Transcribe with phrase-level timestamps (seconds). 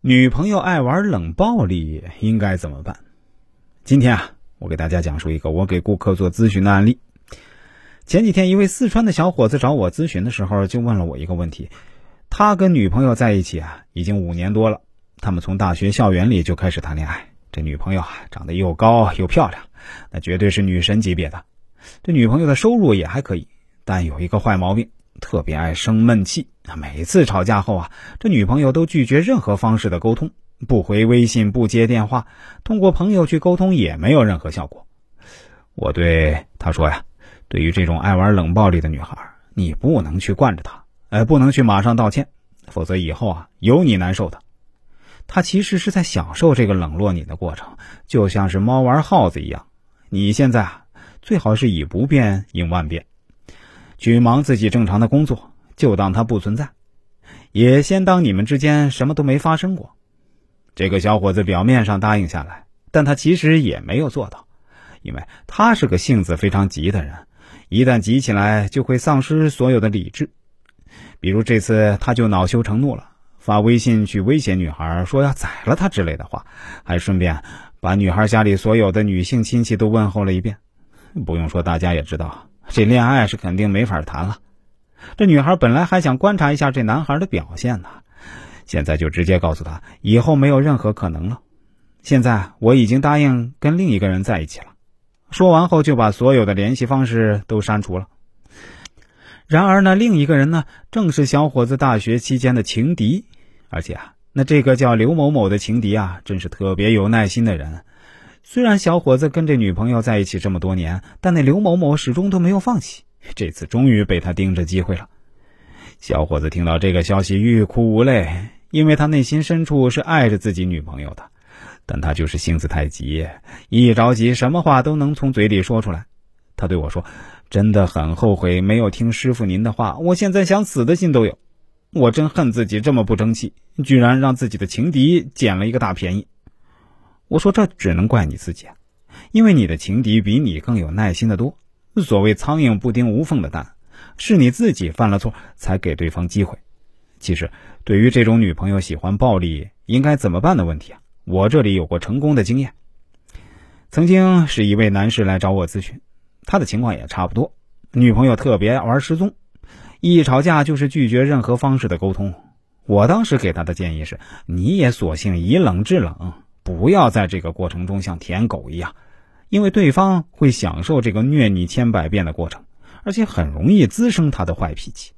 [0.00, 3.00] 女朋友爱玩冷暴力，应该怎么办？
[3.82, 7.00] 今天啊，我给大家讲述一个我给顾客做咨询的案例。
[8.06, 11.68] 前几天，一位四川的小伙子找我咨询的时候，就问了我一个问题：
[12.30, 14.82] 他跟女朋友在一起啊，已经五年多了。
[15.16, 17.30] 他们从大学校园里就开始谈恋爱。
[17.50, 19.64] 这女朋友啊，长得又高又漂亮，
[20.12, 21.44] 那绝对是女神级别的。
[22.04, 23.48] 这女朋友的收入也还可以，
[23.84, 24.90] 但有一个坏毛病。
[25.20, 30.30] 特别爱生闷气，每次吵架后啊，这女朋友都拒绝任何方式的沟通，
[30.66, 32.26] 不回微信，不接电话，
[32.64, 34.86] 通过朋友去沟通也没有任何效果。
[35.74, 37.04] 我对他说呀，
[37.48, 39.16] 对于这种爱玩冷暴力的女孩，
[39.54, 42.28] 你不能去惯着她，哎，不能去马上道歉，
[42.66, 44.40] 否则以后啊有你难受的。
[45.26, 47.76] 她其实是在享受这个冷落你的过程，
[48.06, 49.66] 就像是猫玩耗子一样。
[50.08, 50.84] 你现在啊，
[51.22, 53.04] 最好是以不变应万变。
[53.98, 56.70] 去忙自己正常的工作，就当他不存在，
[57.52, 59.94] 也先当你们之间什么都没发生过。
[60.74, 64.46] 这个小伙子表面上答应下来，但他其实也没有做到，
[65.02, 67.12] 因为他是个性子非常急的人，
[67.68, 70.30] 一旦急起来就会丧失所有的理智。
[71.18, 76.46] 比如这次，他就恼羞成怒了，发微信去威胁女孩，说要宰了他之类的话，
[76.84, 77.42] 还顺便
[77.80, 80.58] 把女孩家里所有的女性亲戚都问候了一遍。
[81.26, 82.48] 不用说，大家也知道。
[82.68, 84.38] 这恋爱是肯定没法谈了。
[85.16, 87.88] 这女孩本来还想观察一下这男孩的表现呢，
[88.66, 91.40] 现在就直接告诉他以后没有任何可能了。
[92.02, 94.66] 现在我已经答应跟另一个人在一起了。
[95.30, 98.06] 说完后就把所有的联系方式都删除了。
[99.46, 103.24] 然而呢，另一个人呢，正是小伙子大学期间的情敌，
[103.68, 107.84] 而且啊，那这个叫刘某某的情敌啊，真是特别有耐心的人。
[108.50, 113.02] 虽然小伙子跟这女朋友在一起这么多年，但那刘某某始终都没有放弃。
[113.34, 115.06] 这次终于被他盯着机会了。
[116.00, 121.24] 小伙子听到这个消息，欲哭无泪，因为他内心深处是爱着自己女朋友的，
[121.84, 123.28] 但他就是性子太急，
[123.68, 126.06] 一着急什么话都能从嘴里说出来。
[126.56, 127.04] 他对我说
[127.50, 131.38] ：“真的很后悔没有听师傅您的话，我现在想死的心都有。
[131.92, 133.52] 我真恨自己这么不争气，
[133.84, 136.26] 居然让自己的情敌捡了一个大便宜。”
[137.28, 138.66] 我说：“这只能怪你自己，
[139.32, 141.56] 因为你的情敌比你更有耐心的多。
[141.96, 143.74] 所谓苍蝇不叮无缝的蛋，
[144.16, 146.58] 是你自己犯了错才给对方机会。
[147.20, 147.50] 其实，
[147.84, 152.72] 对于这种女朋友喜欢暴力应该怎么办的问题啊，我这里有过成功的经验。
[153.90, 156.00] 曾经是一位男士来找我咨询，
[156.44, 157.52] 他的情况也差不多，
[157.92, 159.34] 女朋友特别玩失踪，
[160.00, 162.34] 一吵架就是拒绝任何方式的沟通。
[162.86, 166.32] 我当时给他的建议是：你也索性以冷制冷。”
[166.68, 168.94] 不要在这个过程中像舔狗一样，
[169.48, 172.62] 因为对方会享受这个虐你千百遍的过程，
[173.04, 175.12] 而且很容易滋生他的坏脾气。